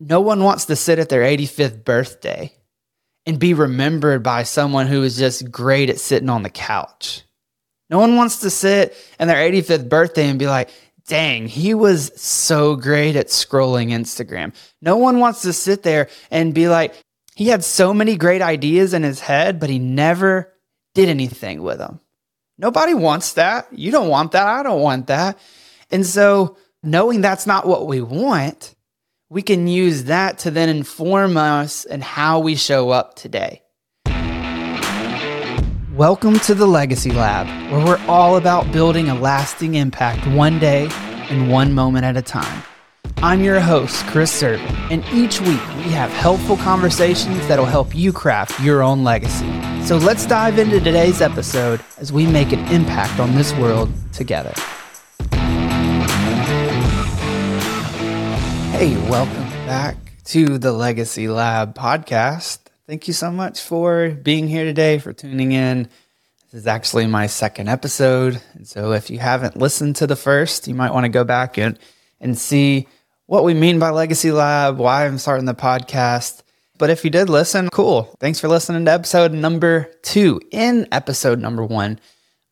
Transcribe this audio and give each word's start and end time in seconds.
no 0.00 0.20
one 0.20 0.42
wants 0.42 0.66
to 0.66 0.76
sit 0.76 0.98
at 0.98 1.08
their 1.08 1.22
85th 1.22 1.84
birthday 1.84 2.52
and 3.26 3.38
be 3.38 3.54
remembered 3.54 4.22
by 4.22 4.42
someone 4.42 4.86
who 4.86 5.02
is 5.02 5.18
just 5.18 5.50
great 5.50 5.90
at 5.90 5.98
sitting 5.98 6.30
on 6.30 6.42
the 6.42 6.50
couch. 6.50 7.24
No 7.90 7.98
one 7.98 8.16
wants 8.16 8.40
to 8.40 8.50
sit 8.50 8.94
in 9.18 9.28
their 9.28 9.50
85th 9.50 9.88
birthday 9.88 10.28
and 10.28 10.38
be 10.38 10.46
like, 10.46 10.70
dang, 11.06 11.48
he 11.48 11.74
was 11.74 12.12
so 12.20 12.76
great 12.76 13.16
at 13.16 13.28
scrolling 13.28 13.90
Instagram. 13.90 14.54
No 14.80 14.96
one 14.96 15.18
wants 15.18 15.42
to 15.42 15.52
sit 15.52 15.82
there 15.82 16.08
and 16.30 16.54
be 16.54 16.68
like, 16.68 16.94
he 17.34 17.48
had 17.48 17.64
so 17.64 17.94
many 17.94 18.16
great 18.16 18.42
ideas 18.42 18.94
in 18.94 19.02
his 19.02 19.20
head, 19.20 19.58
but 19.58 19.70
he 19.70 19.78
never 19.78 20.52
did 20.94 21.08
anything 21.08 21.62
with 21.62 21.78
them. 21.78 22.00
Nobody 22.58 22.94
wants 22.94 23.34
that. 23.34 23.68
You 23.72 23.90
don't 23.90 24.08
want 24.08 24.32
that. 24.32 24.46
I 24.46 24.62
don't 24.62 24.80
want 24.80 25.06
that. 25.06 25.38
And 25.90 26.04
so, 26.04 26.56
knowing 26.82 27.20
that's 27.20 27.46
not 27.46 27.66
what 27.66 27.86
we 27.86 28.02
want, 28.02 28.74
we 29.30 29.42
can 29.42 29.66
use 29.68 30.04
that 30.04 30.38
to 30.38 30.50
then 30.50 30.70
inform 30.70 31.36
us 31.36 31.84
and 31.84 32.02
how 32.02 32.38
we 32.38 32.56
show 32.56 32.88
up 32.88 33.14
today. 33.14 33.62
Welcome 35.94 36.38
to 36.40 36.54
the 36.54 36.66
Legacy 36.66 37.10
Lab, 37.10 37.46
where 37.70 37.84
we're 37.84 38.06
all 38.06 38.36
about 38.36 38.72
building 38.72 39.10
a 39.10 39.14
lasting 39.14 39.74
impact 39.74 40.26
one 40.28 40.58
day 40.58 40.88
and 41.28 41.50
one 41.50 41.74
moment 41.74 42.06
at 42.06 42.16
a 42.16 42.22
time. 42.22 42.62
I'm 43.18 43.42
your 43.42 43.60
host, 43.60 44.06
Chris 44.06 44.42
Sirven, 44.42 44.60
and 44.90 45.04
each 45.12 45.40
week 45.40 45.60
we 45.76 45.90
have 45.90 46.10
helpful 46.10 46.56
conversations 46.56 47.46
that'll 47.48 47.66
help 47.66 47.94
you 47.94 48.12
craft 48.14 48.58
your 48.60 48.82
own 48.82 49.04
legacy. 49.04 49.46
So 49.84 49.98
let's 49.98 50.24
dive 50.24 50.58
into 50.58 50.78
today's 50.80 51.20
episode 51.20 51.82
as 51.98 52.12
we 52.12 52.26
make 52.26 52.52
an 52.52 52.60
impact 52.68 53.20
on 53.20 53.34
this 53.34 53.52
world 53.54 53.90
together. 54.12 54.54
Hey, 58.78 58.94
welcome 59.10 59.48
back 59.66 59.96
to 60.26 60.56
the 60.56 60.70
Legacy 60.70 61.26
Lab 61.26 61.74
podcast. 61.74 62.60
Thank 62.86 63.08
you 63.08 63.12
so 63.12 63.28
much 63.28 63.60
for 63.60 64.10
being 64.10 64.46
here 64.46 64.62
today, 64.62 65.00
for 65.00 65.12
tuning 65.12 65.50
in. 65.50 65.88
This 66.44 66.60
is 66.60 66.66
actually 66.68 67.08
my 67.08 67.26
second 67.26 67.68
episode. 67.68 68.40
And 68.54 68.68
so 68.68 68.92
if 68.92 69.10
you 69.10 69.18
haven't 69.18 69.56
listened 69.56 69.96
to 69.96 70.06
the 70.06 70.14
first, 70.14 70.68
you 70.68 70.76
might 70.76 70.94
want 70.94 71.02
to 71.02 71.08
go 71.08 71.24
back 71.24 71.58
and, 71.58 71.76
and 72.20 72.38
see 72.38 72.86
what 73.26 73.42
we 73.42 73.52
mean 73.52 73.80
by 73.80 73.90
Legacy 73.90 74.30
Lab, 74.30 74.78
why 74.78 75.06
I'm 75.06 75.18
starting 75.18 75.46
the 75.46 75.54
podcast. 75.54 76.44
But 76.78 76.88
if 76.88 77.04
you 77.04 77.10
did 77.10 77.28
listen, 77.28 77.70
cool. 77.70 78.14
Thanks 78.20 78.38
for 78.38 78.46
listening 78.46 78.84
to 78.84 78.92
episode 78.92 79.32
number 79.32 79.90
two. 80.02 80.40
In 80.52 80.86
episode 80.92 81.40
number 81.40 81.64
one, 81.64 81.98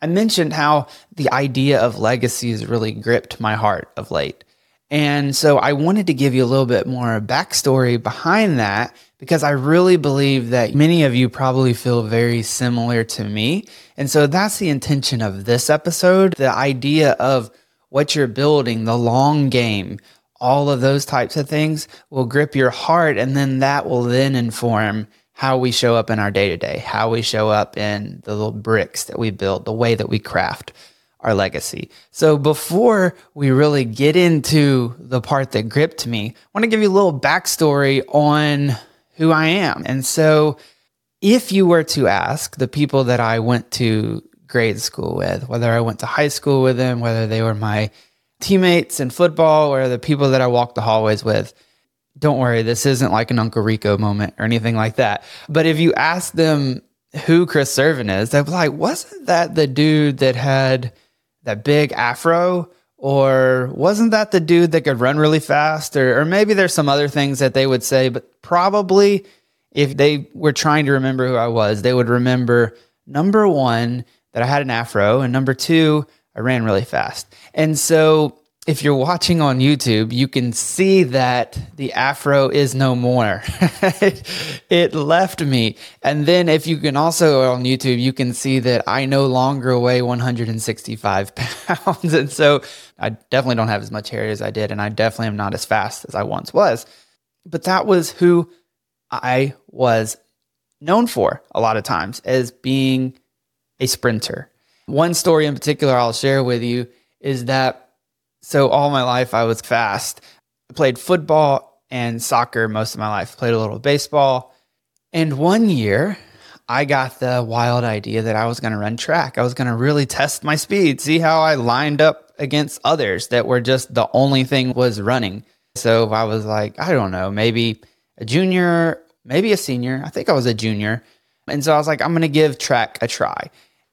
I 0.02 0.08
mentioned 0.08 0.54
how 0.54 0.88
the 1.14 1.30
idea 1.30 1.78
of 1.80 2.00
legacy 2.00 2.50
has 2.50 2.66
really 2.66 2.90
gripped 2.90 3.38
my 3.38 3.54
heart 3.54 3.92
of 3.96 4.10
late. 4.10 4.42
And 4.90 5.34
so 5.34 5.58
I 5.58 5.72
wanted 5.72 6.06
to 6.06 6.14
give 6.14 6.34
you 6.34 6.44
a 6.44 6.46
little 6.46 6.66
bit 6.66 6.86
more 6.86 7.20
backstory 7.20 8.00
behind 8.00 8.58
that 8.58 8.94
because 9.18 9.42
I 9.42 9.50
really 9.50 9.96
believe 9.96 10.50
that 10.50 10.74
many 10.74 11.02
of 11.02 11.14
you 11.14 11.28
probably 11.28 11.74
feel 11.74 12.02
very 12.02 12.42
similar 12.42 13.02
to 13.02 13.24
me. 13.24 13.64
And 13.96 14.08
so 14.10 14.26
that's 14.26 14.58
the 14.58 14.68
intention 14.68 15.22
of 15.22 15.44
this 15.44 15.70
episode 15.70 16.34
the 16.34 16.50
idea 16.50 17.12
of 17.12 17.50
what 17.88 18.14
you're 18.14 18.26
building, 18.26 18.84
the 18.84 18.98
long 18.98 19.48
game, 19.48 19.98
all 20.40 20.70
of 20.70 20.80
those 20.80 21.04
types 21.04 21.36
of 21.36 21.48
things 21.48 21.88
will 22.10 22.26
grip 22.26 22.54
your 22.54 22.70
heart 22.70 23.16
and 23.16 23.36
then 23.36 23.60
that 23.60 23.88
will 23.88 24.02
then 24.02 24.36
inform 24.36 25.08
how 25.32 25.58
we 25.58 25.70
show 25.72 25.96
up 25.96 26.10
in 26.10 26.18
our 26.18 26.30
day 26.30 26.48
to 26.48 26.56
day, 26.56 26.78
how 26.78 27.10
we 27.10 27.22
show 27.22 27.50
up 27.50 27.76
in 27.76 28.20
the 28.24 28.34
little 28.34 28.52
bricks 28.52 29.04
that 29.04 29.18
we 29.18 29.30
build, 29.30 29.64
the 29.64 29.72
way 29.72 29.94
that 29.94 30.08
we 30.08 30.18
craft 30.18 30.72
our 31.20 31.34
legacy. 31.34 31.90
So 32.10 32.36
before 32.36 33.16
we 33.34 33.50
really 33.50 33.84
get 33.84 34.16
into 34.16 34.94
the 34.98 35.20
part 35.20 35.52
that 35.52 35.68
gripped 35.68 36.06
me, 36.06 36.34
I 36.36 36.48
want 36.54 36.64
to 36.64 36.68
give 36.68 36.80
you 36.80 36.88
a 36.88 36.90
little 36.90 37.18
backstory 37.18 38.02
on 38.08 38.76
who 39.16 39.32
I 39.32 39.46
am. 39.46 39.82
And 39.86 40.04
so 40.04 40.58
if 41.20 41.52
you 41.52 41.66
were 41.66 41.84
to 41.84 42.06
ask 42.06 42.56
the 42.56 42.68
people 42.68 43.04
that 43.04 43.20
I 43.20 43.38
went 43.38 43.70
to 43.72 44.22
grade 44.46 44.80
school 44.80 45.16
with, 45.16 45.48
whether 45.48 45.70
I 45.70 45.80
went 45.80 46.00
to 46.00 46.06
high 46.06 46.28
school 46.28 46.62
with 46.62 46.76
them, 46.76 47.00
whether 47.00 47.26
they 47.26 47.42
were 47.42 47.54
my 47.54 47.90
teammates 48.40 49.00
in 49.00 49.10
football 49.10 49.72
or 49.74 49.88
the 49.88 49.98
people 49.98 50.30
that 50.30 50.40
I 50.40 50.46
walked 50.46 50.74
the 50.74 50.82
hallways 50.82 51.24
with. 51.24 51.54
Don't 52.18 52.38
worry, 52.38 52.62
this 52.62 52.86
isn't 52.86 53.12
like 53.12 53.30
an 53.30 53.38
Uncle 53.38 53.62
Rico 53.62 53.98
moment 53.98 54.34
or 54.38 54.44
anything 54.44 54.76
like 54.76 54.96
that. 54.96 55.24
But 55.48 55.66
if 55.66 55.78
you 55.78 55.92
ask 55.94 56.32
them 56.32 56.82
who 57.24 57.46
Chris 57.46 57.74
Sirven 57.74 58.14
is, 58.20 58.30
they'll 58.30 58.44
be 58.44 58.50
like, 58.50 58.72
wasn't 58.72 59.26
that 59.26 59.54
the 59.54 59.66
dude 59.66 60.18
that 60.18 60.36
had 60.36 60.92
that 61.46 61.64
big 61.64 61.92
afro? 61.92 62.70
Or 62.98 63.70
wasn't 63.74 64.12
that 64.12 64.30
the 64.30 64.40
dude 64.40 64.72
that 64.72 64.82
could 64.82 65.00
run 65.00 65.18
really 65.18 65.40
fast? 65.40 65.96
Or, 65.96 66.20
or 66.20 66.24
maybe 66.24 66.54
there's 66.54 66.72
some 66.72 66.88
other 66.88 67.08
things 67.08 67.40
that 67.40 67.54
they 67.54 67.66
would 67.66 67.82
say, 67.82 68.08
but 68.08 68.42
probably 68.42 69.26
if 69.72 69.96
they 69.96 70.30
were 70.32 70.52
trying 70.52 70.86
to 70.86 70.92
remember 70.92 71.28
who 71.28 71.36
I 71.36 71.48
was, 71.48 71.82
they 71.82 71.92
would 71.92 72.08
remember 72.08 72.76
number 73.06 73.46
one, 73.48 74.04
that 74.32 74.42
I 74.42 74.46
had 74.46 74.60
an 74.60 74.70
afro, 74.70 75.22
and 75.22 75.32
number 75.32 75.54
two, 75.54 76.06
I 76.34 76.40
ran 76.40 76.64
really 76.64 76.84
fast. 76.84 77.34
And 77.54 77.78
so 77.78 78.38
if 78.66 78.82
you're 78.82 78.96
watching 78.96 79.40
on 79.40 79.60
YouTube, 79.60 80.12
you 80.12 80.26
can 80.26 80.52
see 80.52 81.04
that 81.04 81.56
the 81.76 81.92
afro 81.92 82.48
is 82.48 82.74
no 82.74 82.96
more. 82.96 83.42
it 84.68 84.92
left 84.92 85.40
me. 85.40 85.76
And 86.02 86.26
then 86.26 86.48
if 86.48 86.66
you 86.66 86.78
can 86.78 86.96
also 86.96 87.52
on 87.52 87.62
YouTube, 87.62 88.00
you 88.00 88.12
can 88.12 88.34
see 88.34 88.58
that 88.58 88.82
I 88.88 89.06
no 89.06 89.26
longer 89.26 89.78
weigh 89.78 90.02
165 90.02 91.34
pounds. 91.66 92.12
And 92.12 92.30
so 92.30 92.62
I 92.98 93.10
definitely 93.10 93.54
don't 93.54 93.68
have 93.68 93.82
as 93.82 93.92
much 93.92 94.10
hair 94.10 94.26
as 94.26 94.42
I 94.42 94.50
did. 94.50 94.72
And 94.72 94.82
I 94.82 94.88
definitely 94.88 95.28
am 95.28 95.36
not 95.36 95.54
as 95.54 95.64
fast 95.64 96.04
as 96.08 96.16
I 96.16 96.24
once 96.24 96.52
was. 96.52 96.86
But 97.44 97.64
that 97.64 97.86
was 97.86 98.10
who 98.10 98.50
I 99.12 99.54
was 99.68 100.16
known 100.80 101.06
for 101.06 101.40
a 101.54 101.60
lot 101.60 101.76
of 101.76 101.84
times 101.84 102.18
as 102.24 102.50
being 102.50 103.16
a 103.78 103.86
sprinter. 103.86 104.50
One 104.86 105.14
story 105.14 105.46
in 105.46 105.54
particular 105.54 105.94
I'll 105.94 106.12
share 106.12 106.42
with 106.42 106.64
you 106.64 106.88
is 107.20 107.44
that 107.44 107.85
so 108.46 108.68
all 108.68 108.90
my 108.90 109.02
life 109.02 109.34
I 109.34 109.42
was 109.42 109.60
fast. 109.60 110.20
I 110.70 110.74
played 110.74 111.00
football 111.00 111.82
and 111.90 112.22
soccer 112.22 112.68
most 112.68 112.94
of 112.94 113.00
my 113.00 113.08
life. 113.08 113.36
Played 113.36 113.54
a 113.54 113.58
little 113.58 113.80
baseball. 113.80 114.54
And 115.12 115.36
one 115.36 115.68
year 115.68 116.16
I 116.68 116.84
got 116.84 117.18
the 117.18 117.44
wild 117.44 117.82
idea 117.82 118.22
that 118.22 118.36
I 118.36 118.46
was 118.46 118.60
going 118.60 118.70
to 118.70 118.78
run 118.78 118.96
track. 118.96 119.36
I 119.36 119.42
was 119.42 119.52
going 119.52 119.66
to 119.66 119.74
really 119.74 120.06
test 120.06 120.44
my 120.44 120.54
speed, 120.54 121.00
see 121.00 121.18
how 121.18 121.40
I 121.40 121.56
lined 121.56 122.00
up 122.00 122.30
against 122.38 122.80
others 122.84 123.28
that 123.28 123.48
were 123.48 123.60
just 123.60 123.92
the 123.92 124.08
only 124.12 124.44
thing 124.44 124.74
was 124.74 125.00
running. 125.00 125.44
So 125.74 126.08
I 126.10 126.22
was 126.22 126.46
like, 126.46 126.78
I 126.78 126.92
don't 126.92 127.10
know, 127.10 127.32
maybe 127.32 127.80
a 128.18 128.24
junior, 128.24 129.02
maybe 129.24 129.50
a 129.50 129.56
senior. 129.56 130.02
I 130.04 130.10
think 130.10 130.28
I 130.28 130.34
was 130.34 130.46
a 130.46 130.54
junior. 130.54 131.02
And 131.48 131.64
so 131.64 131.74
I 131.74 131.78
was 131.78 131.88
like, 131.88 132.00
I'm 132.00 132.12
going 132.12 132.22
to 132.22 132.28
give 132.28 132.58
track 132.58 132.98
a 133.02 133.08
try. 133.08 133.50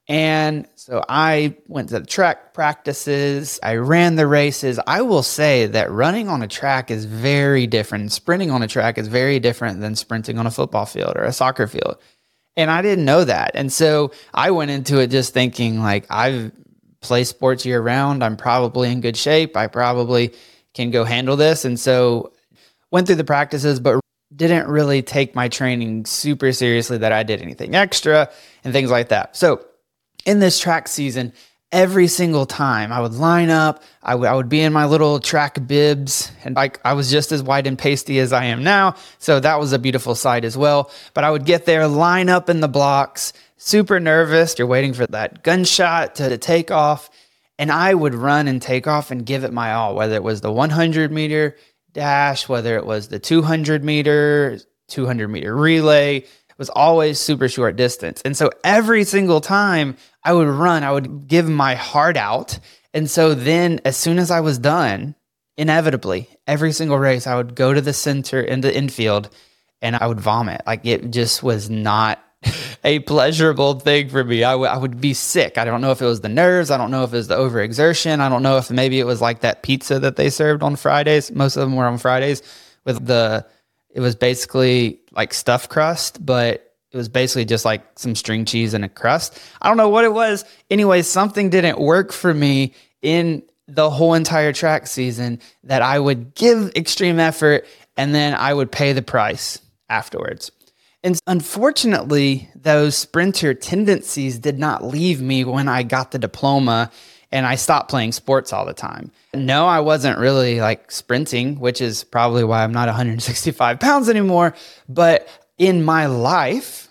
And 0.07 0.67
so 0.75 1.03
I 1.07 1.55
went 1.67 1.89
to 1.89 1.99
the 1.99 2.05
track 2.05 2.53
practices, 2.53 3.59
I 3.63 3.75
ran 3.75 4.15
the 4.15 4.27
races. 4.27 4.79
I 4.85 5.01
will 5.01 5.23
say 5.23 5.67
that 5.67 5.91
running 5.91 6.27
on 6.27 6.41
a 6.41 6.47
track 6.47 6.91
is 6.91 7.05
very 7.05 7.67
different. 7.67 8.11
Sprinting 8.11 8.51
on 8.51 8.61
a 8.61 8.67
track 8.67 8.97
is 8.97 9.07
very 9.07 9.39
different 9.39 9.79
than 9.79 9.95
sprinting 9.95 10.37
on 10.37 10.45
a 10.45 10.51
football 10.51 10.85
field 10.85 11.15
or 11.15 11.23
a 11.23 11.31
soccer 11.31 11.67
field. 11.67 11.97
And 12.57 12.69
I 12.69 12.81
didn't 12.81 13.05
know 13.05 13.23
that. 13.23 13.51
And 13.55 13.71
so 13.71 14.11
I 14.33 14.51
went 14.51 14.71
into 14.71 14.99
it 14.99 15.07
just 15.07 15.33
thinking 15.33 15.79
like 15.79 16.05
I've 16.09 16.51
played 16.99 17.25
sports 17.25 17.65
year 17.65 17.81
round. 17.81 18.23
I'm 18.23 18.35
probably 18.35 18.91
in 18.91 18.99
good 18.99 19.17
shape. 19.17 19.55
I 19.55 19.67
probably 19.67 20.33
can 20.73 20.91
go 20.91 21.05
handle 21.05 21.37
this. 21.37 21.63
And 21.63 21.79
so 21.79 22.33
went 22.91 23.07
through 23.07 23.15
the 23.15 23.23
practices, 23.23 23.79
but 23.79 23.99
didn't 24.35 24.67
really 24.67 25.01
take 25.01 25.33
my 25.33 25.47
training 25.47 26.05
super 26.05 26.51
seriously 26.51 26.97
that 26.97 27.11
I 27.11 27.23
did 27.23 27.41
anything 27.41 27.75
extra 27.75 28.29
and 28.63 28.73
things 28.73 28.91
like 28.91 29.09
that. 29.09 29.35
So 29.35 29.65
in 30.25 30.39
this 30.39 30.59
track 30.59 30.87
season, 30.87 31.33
every 31.71 32.07
single 32.07 32.45
time 32.45 32.91
I 32.91 33.01
would 33.01 33.13
line 33.13 33.49
up, 33.49 33.83
I, 34.01 34.11
w- 34.11 34.29
I 34.29 34.35
would 34.35 34.47
be 34.47 34.61
in 34.61 34.71
my 34.71 34.85
little 34.85 35.19
track 35.19 35.65
bibs, 35.67 36.31
and 36.43 36.55
like 36.55 36.79
I 36.85 36.93
was 36.93 37.09
just 37.09 37.31
as 37.31 37.41
white 37.41 37.67
and 37.67 37.77
pasty 37.77 38.19
as 38.19 38.31
I 38.31 38.45
am 38.45 38.63
now. 38.63 38.95
So 39.17 39.39
that 39.39 39.59
was 39.59 39.73
a 39.73 39.79
beautiful 39.79 40.15
sight 40.15 40.45
as 40.45 40.55
well. 40.55 40.91
But 41.13 41.23
I 41.23 41.31
would 41.31 41.45
get 41.45 41.65
there, 41.65 41.87
line 41.87 42.29
up 42.29 42.49
in 42.49 42.61
the 42.61 42.67
blocks, 42.67 43.33
super 43.57 43.99
nervous. 43.99 44.57
You're 44.57 44.67
waiting 44.67 44.93
for 44.93 45.07
that 45.07 45.43
gunshot 45.43 46.15
to, 46.15 46.29
to 46.29 46.37
take 46.37 46.71
off. 46.71 47.09
And 47.59 47.71
I 47.71 47.93
would 47.93 48.15
run 48.15 48.47
and 48.47 48.61
take 48.61 48.87
off 48.87 49.11
and 49.11 49.25
give 49.25 49.43
it 49.43 49.53
my 49.53 49.73
all, 49.73 49.95
whether 49.95 50.15
it 50.15 50.23
was 50.23 50.41
the 50.41 50.51
100 50.51 51.11
meter 51.11 51.55
dash, 51.93 52.49
whether 52.49 52.75
it 52.77 52.85
was 52.85 53.07
the 53.07 53.19
200 53.19 53.83
meter, 53.83 54.59
200 54.89 55.27
meter 55.27 55.55
relay, 55.55 56.25
was 56.57 56.69
always 56.69 57.19
super 57.19 57.47
short 57.47 57.75
distance. 57.75 58.21
And 58.23 58.35
so 58.35 58.49
every 58.63 59.03
single 59.03 59.41
time 59.41 59.97
I 60.23 60.33
would 60.33 60.47
run, 60.47 60.83
I 60.83 60.91
would 60.91 61.27
give 61.27 61.49
my 61.49 61.75
heart 61.75 62.17
out. 62.17 62.59
And 62.93 63.09
so 63.09 63.33
then 63.33 63.81
as 63.85 63.97
soon 63.97 64.19
as 64.19 64.31
I 64.31 64.39
was 64.41 64.57
done, 64.59 65.15
inevitably, 65.57 66.29
every 66.47 66.71
single 66.71 66.97
race, 66.97 67.27
I 67.27 67.35
would 67.35 67.55
go 67.55 67.73
to 67.73 67.81
the 67.81 67.93
center 67.93 68.41
in 68.41 68.61
the 68.61 68.75
infield 68.75 69.29
and 69.81 69.95
I 69.95 70.07
would 70.07 70.19
vomit. 70.19 70.61
Like 70.65 70.85
it 70.85 71.11
just 71.11 71.43
was 71.43 71.69
not 71.69 72.23
a 72.83 72.99
pleasurable 72.99 73.79
thing 73.79 74.09
for 74.09 74.23
me. 74.23 74.43
I, 74.43 74.51
w- 74.51 74.69
I 74.69 74.77
would 74.77 74.99
be 74.99 75.13
sick. 75.13 75.57
I 75.57 75.65
don't 75.65 75.81
know 75.81 75.91
if 75.91 76.01
it 76.01 76.05
was 76.05 76.21
the 76.21 76.29
nerves. 76.29 76.71
I 76.71 76.77
don't 76.77 76.91
know 76.91 77.03
if 77.03 77.13
it 77.13 77.17
was 77.17 77.27
the 77.27 77.37
overexertion. 77.37 78.19
I 78.19 78.29
don't 78.29 78.43
know 78.43 78.57
if 78.57 78.69
maybe 78.71 78.99
it 78.99 79.05
was 79.05 79.21
like 79.21 79.41
that 79.41 79.63
pizza 79.63 79.99
that 79.99 80.15
they 80.15 80.29
served 80.29 80.63
on 80.63 80.75
Fridays. 80.75 81.31
Most 81.31 81.55
of 81.55 81.61
them 81.61 81.75
were 81.75 81.85
on 81.85 81.97
Fridays 81.97 82.41
with 82.85 83.05
the, 83.05 83.45
it 83.93 84.01
was 84.01 84.15
basically 84.15 84.99
like 85.11 85.33
stuffed 85.33 85.69
crust, 85.69 86.25
but 86.25 86.73
it 86.91 86.97
was 86.97 87.09
basically 87.09 87.45
just 87.45 87.65
like 87.65 87.83
some 87.97 88.15
string 88.15 88.45
cheese 88.45 88.73
and 88.73 88.83
a 88.83 88.89
crust. 88.89 89.39
I 89.61 89.67
don't 89.67 89.77
know 89.77 89.89
what 89.89 90.03
it 90.03 90.13
was. 90.13 90.45
Anyway, 90.69 91.01
something 91.03 91.49
didn't 91.49 91.79
work 91.79 92.11
for 92.11 92.33
me 92.33 92.73
in 93.01 93.43
the 93.67 93.89
whole 93.89 94.13
entire 94.13 94.51
track 94.51 94.87
season 94.87 95.39
that 95.63 95.81
I 95.81 95.99
would 95.99 96.35
give 96.35 96.71
extreme 96.75 97.19
effort 97.19 97.65
and 97.95 98.13
then 98.13 98.33
I 98.33 98.53
would 98.53 98.71
pay 98.71 98.93
the 98.93 99.01
price 99.01 99.59
afterwards. 99.89 100.51
And 101.03 101.19
unfortunately, 101.27 102.49
those 102.55 102.95
sprinter 102.95 103.53
tendencies 103.53 104.39
did 104.39 104.57
not 104.57 104.85
leave 104.85 105.21
me 105.21 105.43
when 105.43 105.67
I 105.67 105.83
got 105.83 106.11
the 106.11 106.19
diploma 106.19 106.91
and 107.33 107.47
I 107.47 107.55
stopped 107.55 107.89
playing 107.89 108.11
sports 108.11 108.53
all 108.53 108.63
the 108.63 108.75
time. 108.75 109.11
No, 109.33 109.65
I 109.65 109.79
wasn't 109.79 110.19
really 110.19 110.61
like 110.61 110.91
sprinting, 110.91 111.59
which 111.59 111.81
is 111.81 112.03
probably 112.03 112.43
why 112.43 112.63
I'm 112.63 112.71
not 112.71 112.87
165 112.87 113.79
pounds 113.79 114.07
anymore. 114.07 114.53
But 114.87 115.27
in 115.57 115.83
my 115.83 116.05
life, 116.05 116.87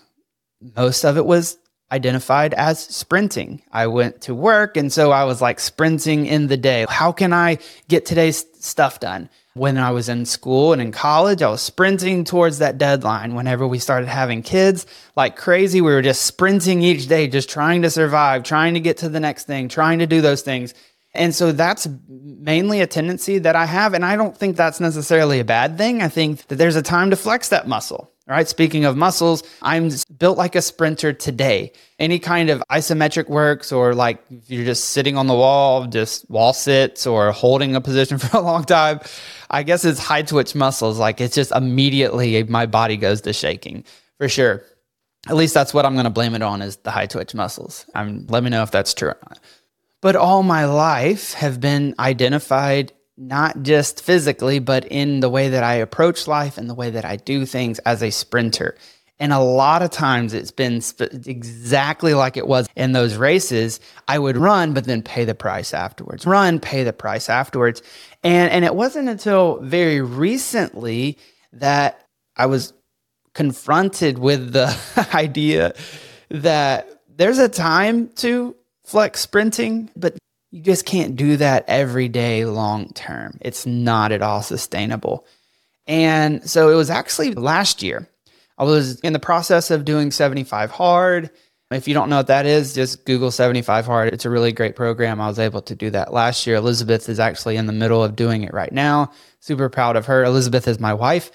most 0.75 1.05
of 1.05 1.15
it 1.17 1.25
was 1.25 1.57
identified 1.93 2.55
as 2.55 2.79
sprinting. 2.79 3.61
I 3.71 3.85
went 3.85 4.21
to 4.21 4.33
work 4.33 4.75
and 4.77 4.91
so 4.91 5.11
I 5.11 5.25
was 5.25 5.41
like 5.41 5.59
sprinting 5.59 6.25
in 6.25 6.47
the 6.47 6.57
day. 6.57 6.87
How 6.89 7.11
can 7.11 7.31
I 7.31 7.59
get 7.87 8.05
today's 8.05 8.45
stuff 8.59 8.99
done? 8.99 9.29
When 9.53 9.77
I 9.77 9.91
was 9.91 10.09
in 10.09 10.25
school 10.25 10.73
and 10.73 10.81
in 10.81 10.91
college, 10.91 11.43
I 11.43 11.49
was 11.49 11.61
sprinting 11.61 12.23
towards 12.23 12.57
that 12.57 12.79
deadline. 12.79 13.35
Whenever 13.35 13.67
we 13.67 13.77
started 13.77 14.09
having 14.09 14.41
kids, 14.41 14.87
like 15.15 15.35
crazy, 15.35 15.79
we 15.79 15.91
were 15.91 16.01
just 16.01 16.23
sprinting 16.23 16.81
each 16.81 17.07
day, 17.07 17.27
just 17.27 17.49
trying 17.49 17.83
to 17.83 17.91
survive, 17.91 18.41
trying 18.41 18.73
to 18.73 18.79
get 18.79 18.97
to 18.97 19.09
the 19.09 19.19
next 19.19 19.45
thing, 19.45 19.69
trying 19.69 19.99
to 19.99 20.07
do 20.07 20.21
those 20.21 20.41
things. 20.41 20.73
And 21.13 21.35
so 21.35 21.51
that's 21.51 21.87
mainly 22.09 22.81
a 22.81 22.87
tendency 22.87 23.37
that 23.37 23.55
I 23.55 23.67
have. 23.67 23.93
And 23.93 24.03
I 24.03 24.15
don't 24.15 24.35
think 24.35 24.57
that's 24.57 24.79
necessarily 24.79 25.39
a 25.39 25.45
bad 25.45 25.77
thing. 25.77 26.01
I 26.01 26.07
think 26.07 26.47
that 26.47 26.55
there's 26.55 26.75
a 26.75 26.81
time 26.81 27.11
to 27.11 27.15
flex 27.15 27.49
that 27.49 27.67
muscle. 27.67 28.12
Right. 28.25 28.47
Speaking 28.47 28.85
of 28.85 28.95
muscles, 28.95 29.43
I'm 29.61 29.89
built 30.17 30.37
like 30.37 30.55
a 30.55 30.61
sprinter 30.61 31.11
today. 31.11 31.73
Any 31.99 32.19
kind 32.19 32.49
of 32.49 32.63
isometric 32.71 33.27
works, 33.27 33.73
or 33.73 33.93
like 33.93 34.23
if 34.31 34.49
you're 34.49 34.63
just 34.63 34.91
sitting 34.91 35.17
on 35.17 35.27
the 35.27 35.33
wall, 35.33 35.87
just 35.87 36.29
wall 36.29 36.53
sits 36.53 37.05
or 37.05 37.33
holding 37.33 37.75
a 37.75 37.81
position 37.81 38.17
for 38.19 38.37
a 38.37 38.41
long 38.41 38.63
time, 38.63 39.01
I 39.49 39.63
guess 39.63 39.83
it's 39.83 39.99
high 39.99 40.21
twitch 40.21 40.55
muscles. 40.55 40.97
Like 40.97 41.19
it's 41.19 41.35
just 41.35 41.51
immediately 41.51 42.41
my 42.43 42.65
body 42.65 42.95
goes 42.95 43.19
to 43.21 43.33
shaking 43.33 43.83
for 44.17 44.29
sure. 44.29 44.63
At 45.27 45.35
least 45.35 45.53
that's 45.53 45.73
what 45.73 45.85
I'm 45.85 45.93
going 45.93 46.05
to 46.05 46.09
blame 46.09 46.33
it 46.33 46.41
on 46.41 46.61
is 46.61 46.77
the 46.77 46.91
high 46.91 47.07
twitch 47.07 47.35
muscles. 47.35 47.85
I'm, 47.93 48.25
let 48.27 48.41
me 48.41 48.49
know 48.49 48.63
if 48.63 48.71
that's 48.71 48.93
true 48.93 49.09
or 49.09 49.17
not. 49.29 49.39
But 50.01 50.15
all 50.15 50.43
my 50.43 50.65
life 50.65 51.33
have 51.33 51.59
been 51.59 51.95
identified 51.99 52.93
not 53.27 53.63
just 53.63 54.03
physically, 54.03 54.59
but 54.59 54.85
in 54.85 55.19
the 55.19 55.29
way 55.29 55.49
that 55.49 55.63
I 55.63 55.75
approach 55.75 56.27
life 56.27 56.57
and 56.57 56.69
the 56.69 56.75
way 56.75 56.89
that 56.89 57.05
I 57.05 57.15
do 57.15 57.45
things 57.45 57.79
as 57.79 58.03
a 58.03 58.09
sprinter. 58.11 58.75
And 59.19 59.31
a 59.31 59.39
lot 59.39 59.81
of 59.81 59.91
times 59.91 60.33
it's 60.33 60.51
been 60.51 60.81
sp- 60.83 61.13
exactly 61.25 62.13
like 62.13 62.35
it 62.35 62.47
was 62.47 62.67
in 62.75 62.91
those 62.91 63.15
races. 63.15 63.79
I 64.07 64.19
would 64.19 64.35
run, 64.35 64.73
but 64.73 64.85
then 64.85 65.01
pay 65.01 65.23
the 65.23 65.35
price 65.35 65.73
afterwards. 65.73 66.25
Run, 66.25 66.59
pay 66.59 66.83
the 66.83 66.93
price 66.93 67.29
afterwards. 67.29 67.81
And, 68.23 68.51
and 68.51 68.65
it 68.65 68.75
wasn't 68.75 69.09
until 69.09 69.59
very 69.61 70.01
recently 70.01 71.17
that 71.53 72.05
I 72.35 72.47
was 72.47 72.73
confronted 73.33 74.17
with 74.17 74.51
the 74.51 74.75
idea 75.13 75.73
that 76.29 77.01
there's 77.07 77.37
a 77.37 77.49
time 77.49 78.09
to 78.15 78.55
flex 78.83 79.21
sprinting, 79.21 79.89
but 79.95 80.17
you 80.53 80.61
just 80.61 80.85
can't 80.85 81.15
do 81.15 81.35
that 81.37 81.65
every 81.67 82.07
day 82.07 82.45
long 82.45 82.89
term. 82.93 83.39
It's 83.41 83.65
not 83.65 84.11
at 84.11 84.21
all 84.21 84.43
sustainable. 84.43 85.25
And 85.87 86.47
so 86.47 86.69
it 86.69 86.75
was 86.75 86.91
actually 86.91 87.33
last 87.33 87.81
year. 87.81 88.07
I 88.59 88.63
was 88.63 88.99
in 88.99 89.13
the 89.13 89.19
process 89.19 89.71
of 89.71 89.83
doing 89.83 90.11
75 90.11 90.69
hard. 90.69 91.31
If 91.71 91.87
you 91.87 91.95
don't 91.95 92.07
know 92.07 92.17
what 92.17 92.27
that 92.27 92.45
is, 92.45 92.75
just 92.75 93.03
Google 93.05 93.31
75 93.31 93.87
hard. 93.87 94.13
It's 94.13 94.25
a 94.25 94.29
really 94.29 94.51
great 94.51 94.75
program. 94.75 95.19
I 95.19 95.27
was 95.27 95.39
able 95.39 95.63
to 95.63 95.73
do 95.73 95.89
that 95.89 96.13
last 96.13 96.45
year. 96.45 96.57
Elizabeth 96.57 97.09
is 97.09 97.19
actually 97.19 97.57
in 97.57 97.65
the 97.65 97.73
middle 97.73 98.03
of 98.03 98.15
doing 98.15 98.43
it 98.43 98.53
right 98.53 98.71
now. 98.71 99.11
Super 99.39 99.69
proud 99.69 99.95
of 99.95 100.05
her. 100.05 100.23
Elizabeth 100.23 100.67
is 100.67 100.79
my 100.79 100.93
wife. 100.93 101.31